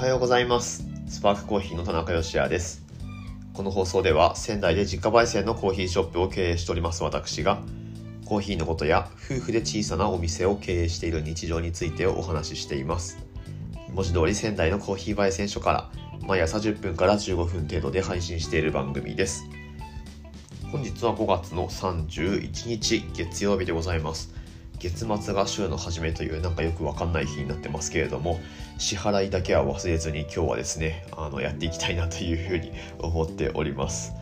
[0.00, 0.82] はようございます。
[1.08, 2.86] スパークコーヒーの田中芳也です。
[3.52, 7.60] この放送では仙台で自家焙煎のコーヒーショップを経営しております私が
[8.24, 13.18] コーヒーのことや夫婦で小さなお店を経営している日常についてお話ししています。
[13.92, 15.90] 文字通り仙台のコーヒー焙煎所から
[16.26, 19.44] 毎朝10分から15分程度で配信している番組です。
[20.72, 24.39] 本日は5月の31日月曜日でございます。
[24.80, 28.40] 月末が週の初めというなんかよくわかんない日になってますけれども
[28.78, 34.12] 支払いだけは忘れずに今日はですねあのやっていきたいなというふうに 思っております。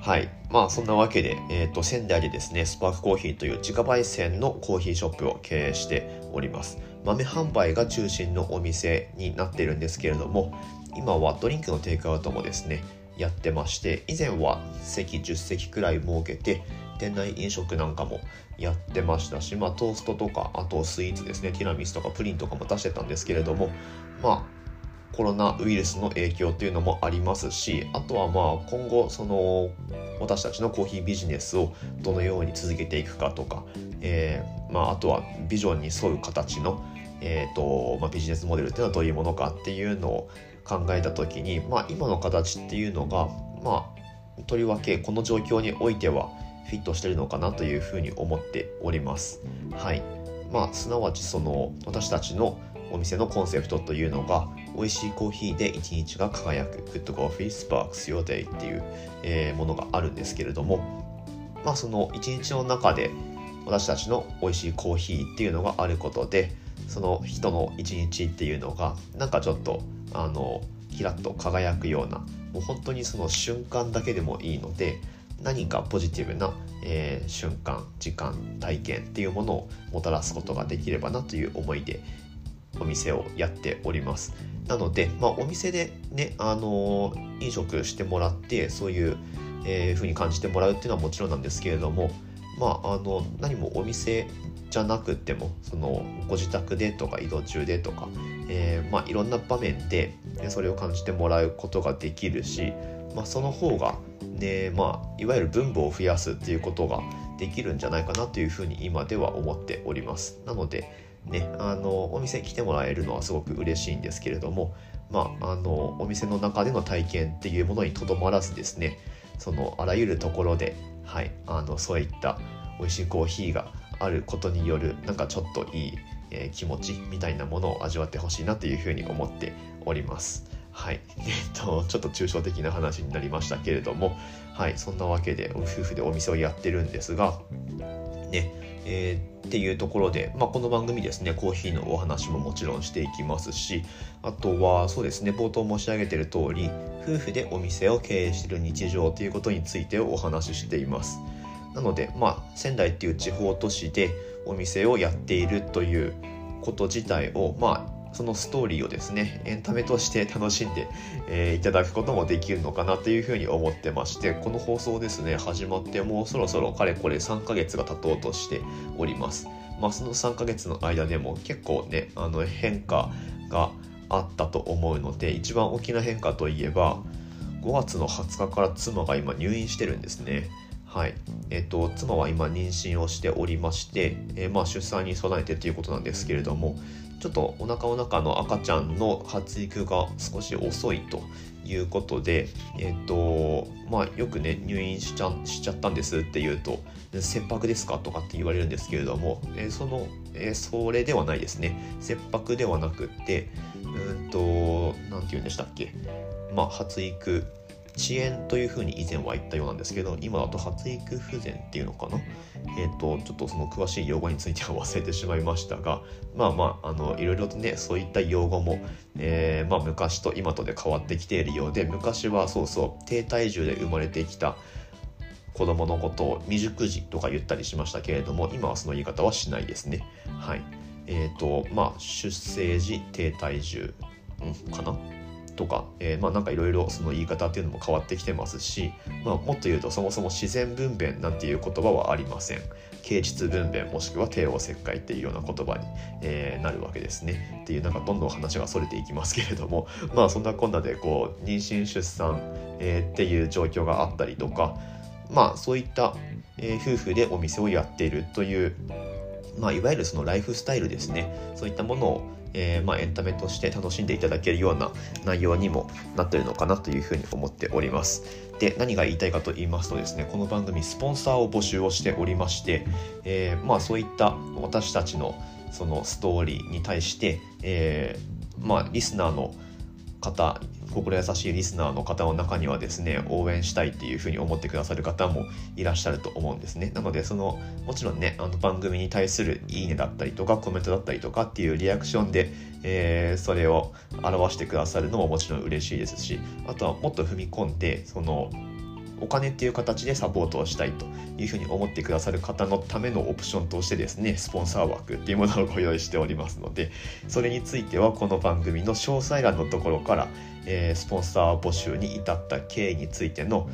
[0.00, 0.28] はい。
[0.50, 6.78] まあそんなわけで、えーと、仙台でですねスパークコーヒーという自家焙煎のコーヒーショップを経営しております。
[7.04, 10.54] 豆販売が中心のお店になっているんですけれども
[10.96, 12.82] 今はドリンクのテイクアウトもですね
[13.16, 16.62] やってまして以前は席10席くらい設けて
[16.98, 18.20] 店内飲食なんかも
[18.58, 23.70] やってましたし、まあ、トーストとかあとスイーツですねティラミスとかプリンとかも出してたんですけれども
[24.22, 24.54] まあ
[25.14, 29.70] コロナウイルスの影響というのもありますしあとはまあ今後その
[30.20, 33.64] 私たちのコーヒービジネスをどのように続けていくかとか、
[34.00, 36.84] えーまあ、あとはビジョンに沿う形の、
[37.20, 40.30] えーとまあ、ビジネスモデルっていうのはどういうものかっていうのを
[40.64, 43.28] 考えた時に、まあ、今の形っていうのが、
[43.62, 43.86] ま
[44.38, 46.28] あ、とりわけこの状況においては
[46.66, 49.40] フィットしてるのかなというふうに思っております。
[49.72, 50.02] はい
[50.52, 52.58] まあ、すなわちその私たちの
[52.92, 58.82] お店のコンセプトというのが美味しいコーヒーで一日が輝く Good Coffee Sparks Your Day っていう、
[59.24, 63.10] えー、ものがあるんですけれどもまあその一日の中で
[63.66, 66.52] 私たちの美味しいコーヒーっていうのがあることで
[66.86, 69.82] その人の一日っていうのがなんかちょっと
[70.12, 70.60] あの
[70.96, 72.18] キラッと輝くような
[72.52, 75.00] もう本当にその瞬間だけでもいいので
[75.44, 76.52] 何かポジティブな、
[76.84, 82.00] えー、瞬間時間体験っていうものをもたらすことができればなという思いで
[82.80, 84.34] お店をやっております。
[84.66, 89.16] なので、まあ、お店でね、あのー、飲食してもらってそういう、
[89.64, 92.10] えー、風に感じてもらうっていうのはもちろんなんですけれども
[92.58, 94.28] まあ、あの何もお店
[94.70, 98.08] じゃなくてもそのご自宅でとか移動中でとか、
[98.48, 100.14] えー、まあ、いろんな場面で
[100.48, 102.72] それを感じてもらうことができるし、
[103.14, 103.96] まあ、その方が
[104.38, 107.00] でまあいわゆる分母を増やすっていうことが
[107.38, 110.90] できるんじゃないかなというふうに今では思っておりますなので
[111.26, 114.74] ねあのお店に来てもらえるのはすごく嬉しいんですけれども
[115.10, 118.98] まああのお店の中での体験っていうものにとどまらずですね
[119.38, 122.38] そのあらゆるところではいあのそういった
[122.78, 125.98] 美味しいコーヒーがあることによるなんかちょっといい、
[126.30, 129.52] えー、気持ちみたいなものを味わってほしいなというふうに思って
[129.86, 130.53] おります。
[130.74, 131.00] はい。
[131.18, 131.24] えっ
[131.54, 134.18] と、ちょっと抽象的な話になりましたけれども、
[134.52, 134.74] はい。
[134.76, 137.38] そんなわけで、夫婦でお店をやってるんですが、
[138.30, 138.52] ね、
[138.84, 143.84] えー、っていうところで、まあ、この番組ですね、コーヒーのお話ももちろんしていきますし、
[144.22, 146.68] あとは、そうですね、冒頭申し上げている通り、
[147.04, 151.18] 夫婦でお店を経営してる日常ということについてお話ししています。
[151.74, 154.10] なので、まあ、仙台っていう地方都市で
[154.46, 156.14] お店をやっているという
[156.62, 160.88] こと自体を、まあ、そのストーリーをですねエンタメとして楽しんで、
[161.28, 168.62] えー、いただくこともできるのかなというふうに思ってましてこの放送ですね始まってもうそろそろかれこれ3ヶ月が経とうとして
[168.96, 169.48] おります。
[169.80, 173.10] まあその3ヶ月の間でも結構ねあの変化
[173.50, 173.72] が
[174.08, 177.02] あったと思うので一番大きな変化といえば
[177.62, 180.48] 5月の20日から妻が今入院してるんですね。
[180.94, 181.14] はい。
[181.50, 186.78] えっと、妻は今妊娠をしておりまして、えー、まあ、出産に備えてということなんですけれども
[187.20, 191.22] ちょっとお腹の中の赤ちゃんの発育が少し遅いと
[191.64, 192.48] いうことで、
[192.78, 196.80] えっ、と、まあ、よくね、入院しちゃしちゃったんですって言うと、
[197.20, 201.96] 切迫ですかとかって言われるんですけれども、えー、その、えー、それではないですね。
[202.00, 203.50] 切迫ではなくって、
[203.82, 205.92] うんと、なんて言うんでしたっけ。
[206.54, 207.46] まあ、発育
[207.96, 212.18] 遅延というふうに以前は言ったようなんですけど今だと発育不全っていうのかな？
[212.78, 216.02] えっ、ー、とちょっとその詳しい用語については忘れてしまいましたが
[216.36, 218.80] まあまああのいろいろとねそういった用語も、
[219.18, 224.56] えー、まあ、昔と今とで変わってきているようで昔はそうそう低体重で生まれてきた
[225.52, 230.04] 子供のことを未熟児とか言ったりしましたけれども今はその言い方はしないですね。
[230.40, 230.62] はい。
[231.06, 233.94] えっ、ー、とまあ出生時低体重、
[234.72, 234.96] かな？
[235.56, 238.92] とか、えー、まあなんかいろいろその言い方っていうのも変わってきてますし、
[239.24, 242.62] まあ、もっと言うとそもそも自然分娩なんていう言葉はありません。
[243.02, 245.84] 形質分娩もしくは帝王切開っていうような言葉に、
[246.22, 247.60] えー、なるわけですね。
[247.62, 252.40] っていうなんかどんどん話がそれていきますけれども まあそんなこんなでこう妊娠出産、
[252.80, 254.78] えー、っていう状況があったりとか
[255.30, 256.14] まあそういった、
[256.58, 258.74] えー、夫婦でお店をやっているという
[259.58, 261.32] まあ、いわゆるそのライフスタイルですね。
[261.54, 262.22] そういったものを、
[262.54, 264.90] えー、まあ、エンタメとして楽しんでいただけるような
[265.24, 268.22] 内容にもなってるのかなというふうに思っております。
[268.58, 272.86] で何が言いたいかと言いますとですねこの番組スポンサーを募集をしておりまして、
[273.24, 275.34] えー、まあ、そういった私たちの
[275.72, 279.52] そのストーリーに対して、えー、まあ、リスナーの
[280.24, 280.60] 方
[280.92, 285.44] 心優しいリスナーの方の中にはですね応援したいっていうふうに思ってくださる方も
[285.76, 286.92] いらっしゃると思うんですね。
[286.94, 292.52] なのでそのもちろんねあの番組に対するいいねだったりとかコメントだったりとかっていうリアクションで、
[292.84, 293.92] えー、それを
[294.22, 298.50] 表してくださるのももちろん嬉しいですしあとはもっと踏み込んでその
[299.20, 301.06] お金っていう形でサポートをしたいと
[301.38, 306.90] いうふうに思ってくださる方のためのオプションとしてですねスポンサー枠っていうものをご用意しておりますので
[307.28, 310.28] それについてはこの番組の詳細欄のところから、
[310.66, 313.68] えー、スポンサー募集に至った経緯についての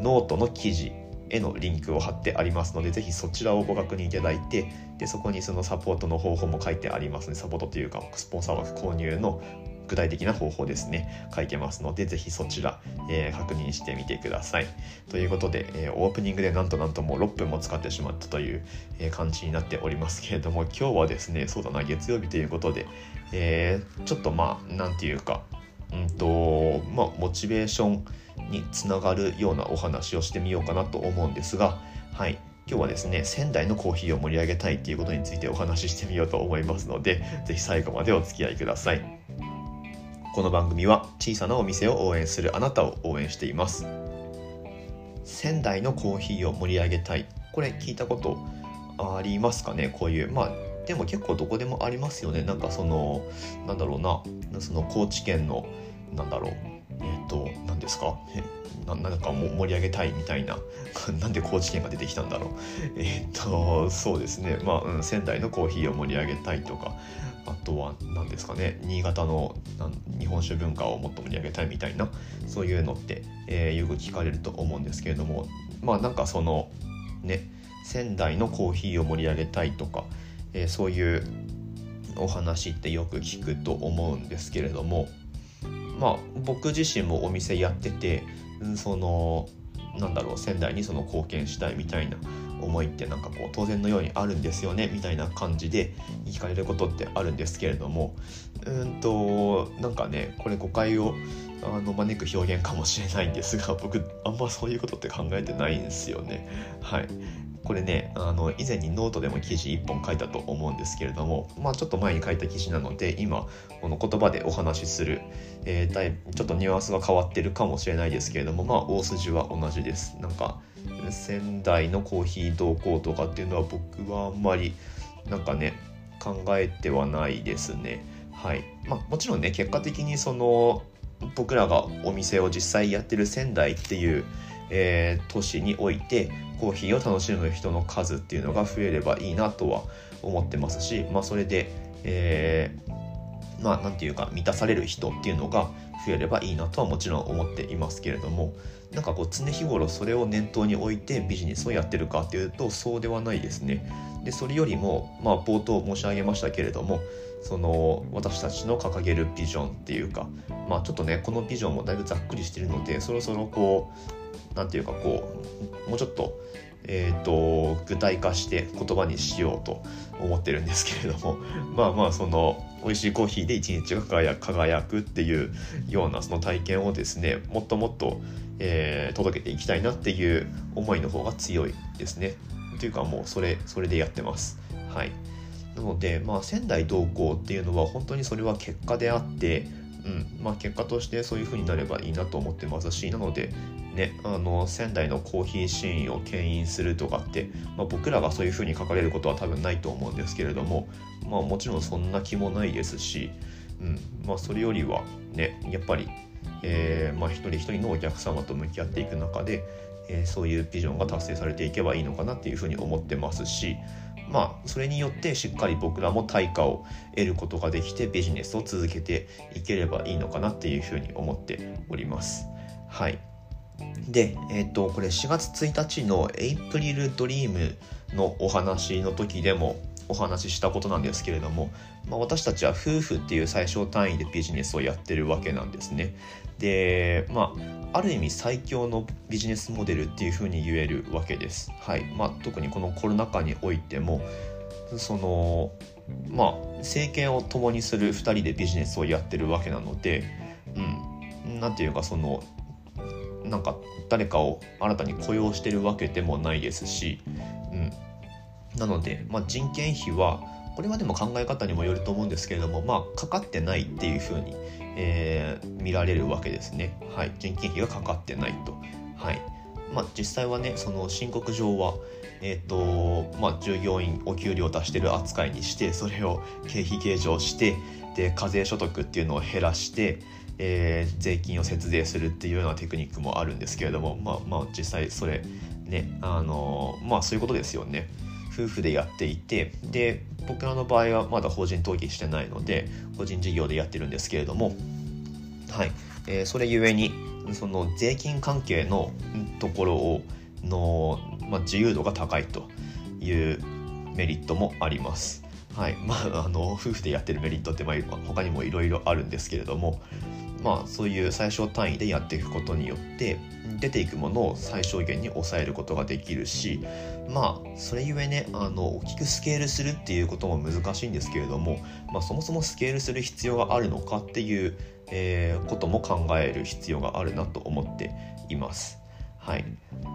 [0.00, 0.92] ノートの記事
[1.30, 9.42] へのリンクを貼ってありますので、ぜひそちらをご確認いただいて、でそこにそのサポートの方法も書いてありますので、サポートというか、スポンサー枠購入の
[9.88, 11.28] 具体的な方法ですね。
[11.34, 12.80] 書いてますのでぜひそちら、
[13.10, 14.66] えー、確認してみてください。
[15.10, 18.64] ということで、えー、オープニングでなんとなんともう6分も使ってしまったという、
[18.98, 22.86] えー、感じになっておりますけれども今日はですねそうだな月曜日ということで、
[23.32, 25.42] えちょっとまあ何て言うか
[25.92, 28.04] うんとまあモチベーション
[28.50, 31.78] につながるようなお話をしてみようかなと思うんですが
[32.12, 32.38] はい。
[32.68, 39.55] 今日はですね仙台のコーヒーを盛り上げたいっていうことについてお話ししてみようと思いますので是非最後までお付き合いください。
[40.36, 43.86] この番組は小さなお店を応援するあなたを応援しています。
[45.24, 47.24] 仙台のコーヒーを盛り上げたい。
[47.52, 48.36] これ聞いたこと
[48.98, 49.88] ありますかね？
[49.98, 50.50] こういうまあ
[50.86, 52.42] でも結構どこでもありますよね。
[52.42, 53.22] なんかその
[53.66, 54.60] なんだろうな。
[54.60, 55.66] その高知県の
[56.14, 56.52] なんだろう。
[56.52, 58.18] えっ、ー、と何ですか？
[58.86, 60.58] ななんかも盛り上げたいみたいな。
[61.18, 62.50] なんで高知県が出てきたんだろう。
[62.98, 64.58] えっ、とそうですね。
[64.62, 66.92] まあ、うん、仙台のコーヒーを盛り上げたいとか。
[67.46, 69.56] あとは何ですかね新潟の
[70.18, 72.08] 日本酒文化をもっと盛り上げたいみたいな
[72.46, 75.46] そういうのって、えー、よく聞かれると思うんですけれども
[75.82, 76.68] まあなんかその
[77.22, 77.48] ね
[77.84, 80.04] 仙台のコーヒーを盛り上げたいとか、
[80.52, 81.24] えー、そういう
[82.16, 85.08] お話ってよく聞くと思うんですけれども
[85.98, 88.22] まあ僕自身もお店やってて
[88.76, 89.48] その
[89.98, 92.16] なんだろう仙台にその貢献したいみたいな
[92.66, 95.94] 思いってなんかこう当然のようにあるんですよねみたいな感じで
[96.26, 98.14] 聞かれることってあるんですけれども
[98.66, 101.14] うんとなんかねこれ誤解を
[101.62, 106.48] あの招く表現かもしれないんですが僕あんまそういうことって考えてないんですよね。
[106.80, 107.08] はい
[107.66, 113.46] これねあの以前にノートでも記事1本書いたと思うんですけれどもまあちょっと前に書いた記事なので今
[113.80, 115.20] この言葉でお話しする、
[115.64, 120.16] えー、ちょっとニュアンスが変わってるかもしれないですけれどもまあ大筋は同じです。
[120.20, 120.60] なんか
[121.10, 124.72] 仙台のコーヒー動向とかっていうのは僕はあんまり
[125.28, 125.74] なんかね
[126.20, 128.04] 考えてはないですね。
[128.32, 130.82] はいまあ、もちろんね結果的にその
[131.34, 134.24] 僕らがお店を実際やってる仙台っていう、
[134.70, 136.30] えー、都市において
[136.60, 139.82] コーヒーを楽しむ人の数っていうのが増えればいいなとは
[140.22, 141.70] 思ってますし、まあ、それで、
[142.04, 145.70] えー、まあ何て言うか満たされる人っていうのが
[146.06, 148.54] 増えればいいなとはもちろん思っていますけれども
[148.92, 153.90] なんかこう常日頃それを念頭に置いてビジネスをやってるかっていうとそうではないですね。
[154.24, 157.00] でそれよりも、まあ、冒頭申し上げましたけれども
[157.42, 160.26] その私たちの掲げるビジョンっていうか
[160.68, 163.92] まあちょっとねこのビジョンもだいぶざっくりしてるのでそろそろこ
[164.52, 165.40] う何て言うかこ
[165.86, 166.36] うもうちょっと
[166.88, 169.82] えーと、具体化して言葉にしようと
[170.20, 171.36] 思ってるんですけれども
[171.76, 175.52] まあまあその美味しいコーヒーで一日が輝くっていう
[175.88, 178.20] ようなその体験をですねもっともっと、
[178.58, 182.34] えー、届けていきたいなっていう思いの方が強いですね。
[182.78, 184.58] というかもうそれそれでやってます。
[184.94, 185.12] はい
[185.76, 189.66] なので、まあ、仙台同行っていうのは本当にそれは結果であって、
[190.06, 193.52] うんまあ、結果としてそういう風になればいいなと思ってますしなので
[193.96, 200.86] ね、あの仙台のコーヒーシーンを牽引するとかって、まあ、僕らがそういうふうに書かれることは多分ないと思うんですけれども、
[201.26, 203.30] まあ、もちろんそんな気もないですし、
[203.80, 206.08] うんまあ、それよりはねやっぱり、
[206.62, 209.62] えーまあ、一人一人のお客様と向き合っていく中で、
[210.08, 213.76] えー、そういうビジョンが達成されていけばいいのかなっていうふうに思ってますし、
[214.30, 216.84] まあ、それによってしっかり僕らも対価を
[217.14, 222.46] 得ることができてビジネスを続けていければいいのかなっていうふうに思っております。
[222.88, 223.18] はい
[224.08, 227.76] で、えっ、ー、と、これ4月1日のエイプリルドリーム
[228.14, 229.76] のお話の時でも
[230.08, 231.70] お話ししたことなんですけれども、
[232.08, 236.14] まあ、私たちは夫婦っていう最小単位でビジネスをやってるわけなんですね。
[236.58, 237.52] で、ま
[237.92, 241.70] あ、ある意味最強のビジネスモデルっていうふうに言えるわけです。
[241.80, 242.04] はい。
[242.16, 244.20] まあ、特にこのコロナ禍においても、
[244.96, 245.72] その
[246.28, 250.24] まあ政権を共にする2人でビジネスをやってるわけなので、
[251.44, 252.42] うん、なんていうかその
[253.44, 253.76] なんか
[254.08, 257.20] 誰かを新たに雇用してるわけでもないですし、
[258.76, 260.40] なので、まあ、人件費は
[260.76, 264.54] これはでも考え方にもよると思うんですけれどもまあかかってないっていうふうに、
[264.96, 266.98] えー、見られるわけですね。
[267.14, 268.76] はい、人件費がかかってないと。
[269.16, 269.40] はい
[269.94, 271.94] まあ、実際はねその申告上は、
[272.42, 277.76] えーとまあ、従業員お給料を出してる扱いにしてそれを経費計上して
[278.16, 280.18] で課税所得っていうのを減らして
[280.58, 285.42] えー、税金を節税するっていうようなテクニックもあるんですけれどもまあまあ実際それ
[285.84, 288.08] ねあのまあそういうことですよね。
[288.56, 294.74] 夫婦でやっていてで僕らの場合はまだ法人登記してないので個人事業でやってるんですけれども
[295.70, 295.92] はい、
[296.26, 297.12] えー、それゆえに
[297.52, 299.12] その税金関係の
[299.60, 300.22] ところを
[300.64, 302.68] の、まあ、自由度が高いと
[303.20, 303.60] いう
[304.16, 305.44] メリットもあります。
[305.76, 307.96] はいまあ、あの夫婦でやってるメリットって、まあ、
[308.26, 310.00] 他にもいろいろあるんですけれども、
[310.62, 313.38] まあ、そういう最小単位でやっていくことによって
[313.78, 316.80] 出ていくものを最小限に抑えることができるし
[317.28, 321.78] まあそれゆえねあの大きくスケールするっていうことも難しいんですけれども、
[322.12, 324.76] まあ、そもそもスケールする必要があるのかっていう、
[325.10, 328.10] えー、ことも考える必要があるなと思って
[328.48, 328.98] います。
[329.38, 329.64] はい、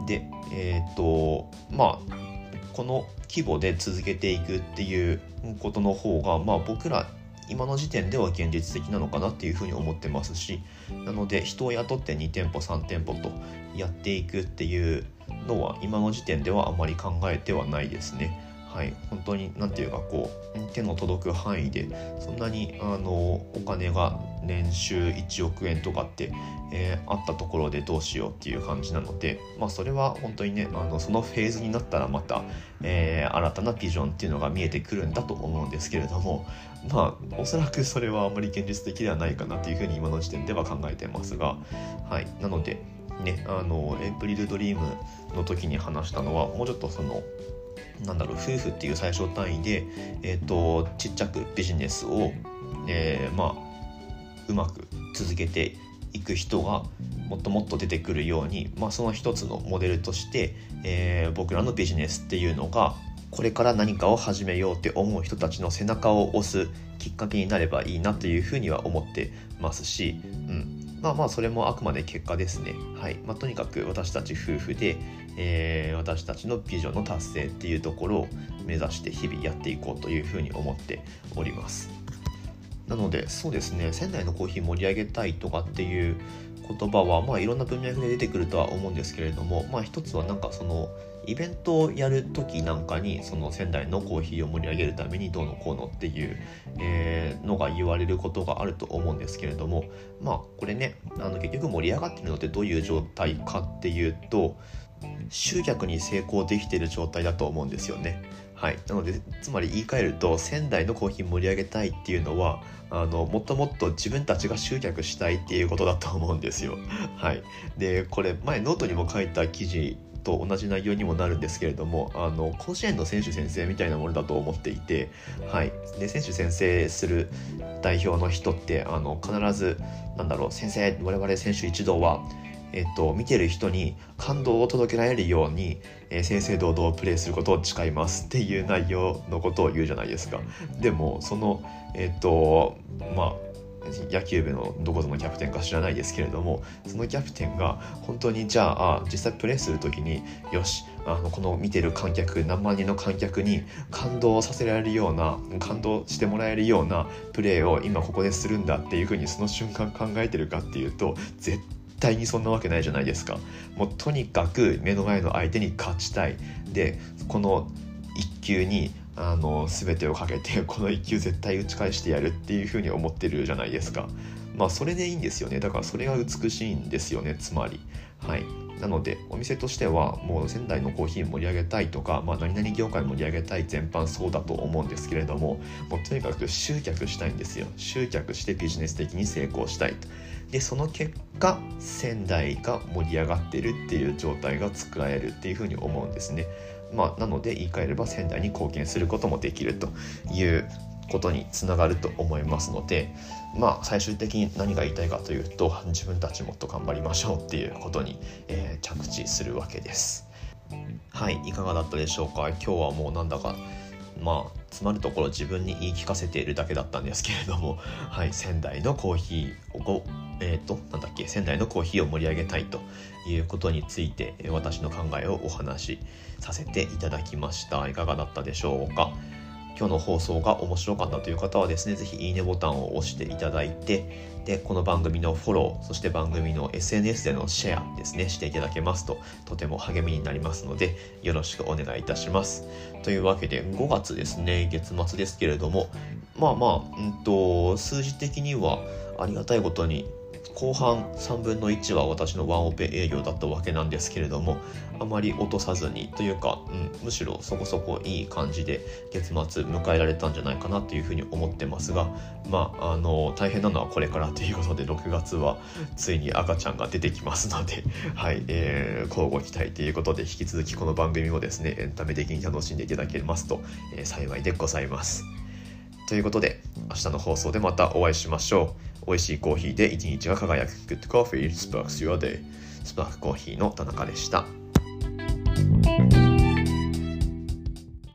[0.08, 2.32] でえっ、とまあ
[2.74, 5.22] この規模で続けていくっていう
[5.60, 7.08] ことの方が、まあ、僕ら
[7.52, 10.62] 今の時点では現実的なのかなっていうふうに思ってますし
[11.06, 13.30] なので人を雇って2店舗3店舗と
[13.76, 15.06] やっていくっていう
[15.48, 18.48] のは今の時点ではあまり考えてはないですね。
[18.74, 21.90] はい、本当に何て言うかこう手の届く範囲で
[22.22, 26.32] そんなにあのお金が年収1億円とかって、
[26.72, 32.44] えー、あったところでどうしようっていう感じなので、まあ、それは本当にねあのそのフェーズになったらまた、
[32.82, 36.46] えー、新たなビジョンっていうのが見えてくるんだと思うんですけれども
[36.92, 41.58] まあおそらくそれはあまり現実的ではないかなというふうに今の時点では考えてますが、
[42.10, 42.82] はい、なので
[43.24, 44.98] ねあのエイプリルドリーム
[45.36, 47.22] の時に話したのはもうちょっとその
[48.06, 49.86] なんだろう夫婦っていう最小単位で、
[50.24, 52.32] えーと、ちっちゃくビジネスを、
[52.88, 53.71] えー、まあ
[54.52, 55.76] うまく続けて
[56.14, 56.84] いく人が
[57.28, 62.96] もっともっと出てくるように、まあ、その一つのモデルとして、えー、僕らのビジネスっていうのが
[63.32, 69.32] これから何かを始めようって思う人たちの背中を押すきっかけになればいいなというふうには思って
[69.62, 72.76] ますし、うん、まあまあそれもあくまで結果ですね。
[73.00, 74.98] はいまあ、とにかく私たち夫婦で、
[75.38, 78.28] えー、私たちのビジョンの達成っていうところを
[78.66, 81.02] 目指して日々やっていこうというふうに思って
[81.36, 82.01] おります。
[82.88, 86.18] なのでそうですね仙台のコーヒー盛り上げたいとかっていう
[86.78, 90.90] 言葉はまあいろんな文脈で出てくるとは思うんですけれどもまあ一つはなんかその
[91.28, 96.38] イベントをやる時なんかにその仙台のコーヒーを盛り上げるためにどうのこうのっていう、
[96.80, 99.86] えー、のが言われることがあると思うんですけれども
[100.22, 104.58] まあこれねあの結局盛り上がってるのってどういう状態かっていうと
[105.30, 108.22] 集客に成功できている状態だと思うんですよね。
[108.62, 116.78] はい、なのでつまり言い換えると仙台のコーヒー盛り上げたいっていうのはあのもっともっと自分たちが集客したいっていうことだと思うんですよ。
[117.18, 117.42] はい、
[117.78, 125.10] でこれ前ノートにも書いた記事と同じ内容にもなるんですけれどもあの甲子園の選手先生みたいなものだと思っていて、
[125.48, 127.30] はい、で選手先生する
[127.82, 129.80] 代表の人ってあの必ず
[130.18, 132.22] なんだろう先生我々選手一同は
[132.74, 140.40] えっと、見てる人に感動を届けられるように、えー、正々堂々プレイすることを誓いますっていう内容のことを言うじゃないですか。
[140.80, 141.64] でもその
[141.96, 142.78] えっと
[143.16, 143.52] まあ
[144.12, 161.60] 野球部のどこぞのキャプテンか知らないですけれどもそのキャプテンが本当にじゃあ実際プレーする時によしあのこの見てる観客何万人の観客に感動させられるような感動してもらえるようなプレーを今ここでするんだっていうふうにその瞬間考えてるかっていうと絶
[162.02, 163.38] 対にそんなわけないじゃないですか。
[163.76, 166.36] もうとにかく目の前の相手に勝ちたい。
[166.74, 167.70] でこの
[168.18, 174.10] 1球にあの全てをかけて この1球絶対打ち返してやるっていうふうに思ってるじゃないですか。
[174.58, 175.60] まあそれでいいんですよね。
[175.60, 177.80] だからそれが美しいんですよねつまり。
[178.20, 178.44] はい。
[178.80, 185.60] なのでお店としてはもう仙台のコーヒー盛り上げたいとか、まあ、何々業界盛り上げたい全般そうだと思うんですけれども
[185.90, 190.08] もうとにかく集客したいんですよ集客してビジネス的に成功したいと
[190.52, 196.46] でその結果仙台が盛り上がってるっていう状態が作られるっていうふうに思うんですね。
[196.94, 199.88] まあ、なので言い換えれば仙台に貢献することもできると
[200.34, 200.68] いう
[201.12, 203.14] ことにつながると思いますので
[203.58, 210.28] まあ最終的に何が言いたいかというと自分たちもっと頑張りましょうっていうことに、えー、着地するわけです。
[211.12, 212.48] はいいかがだったでしょうか？
[212.50, 213.56] 今日はもうなんだか
[214.22, 217.78] まあつまるところ自分に言い聞かせているだけだったんですけれども、
[218.10, 220.04] はい、仙台のコーヒーを
[220.40, 222.80] えっ、ー、となんだっけ仙台のコーヒーを盛り上げたいと
[223.28, 226.00] いうことについて私の考えをお話し
[226.40, 227.86] させていただきました。
[227.90, 229.12] いかがだったでしょうか？
[229.78, 242.68] 今日の放送が面白かったという方はですね、ぜひいいねボタンを押していただいて、で、この番組のフォロー、そして番組の SNS でのシェアですね、していただけますと、とても励みになりますので、よろしくお願いいたします。
[243.04, 245.90] というわけで、5月ですね、月末ですけれども、
[246.38, 248.80] まあまあ、うんと、数字的には
[249.20, 250.06] ありがたいことに
[250.62, 254.58] 後半3分の1は私のワンオペ営業だったわけなんですけれども
[255.00, 258.80] あまり落とさずにというか、うん、むしろそこそこいい感じで
[259.12, 262.12] 月末迎えられたんじゃないかなというふうに思ってますが
[262.48, 265.58] まああの大変なのはこれからということで6月は
[265.98, 273.62] ついに赤ちゃんが出てきますので はい、えー、交互期待ということで引き続きこの番組もですねエンタメ的に楽しんでいただけますと、
[273.96, 275.24] えー、幸いでございます。
[276.08, 278.91] ということで明日の放送でまたお会いしましょう。
[279.08, 280.72] 美味しいコーヒーで一日が輝く。
[280.72, 281.50] Good Coffee.
[281.50, 282.44] Sparks Your Day.
[282.84, 284.46] スパークコーヒーの田中でした。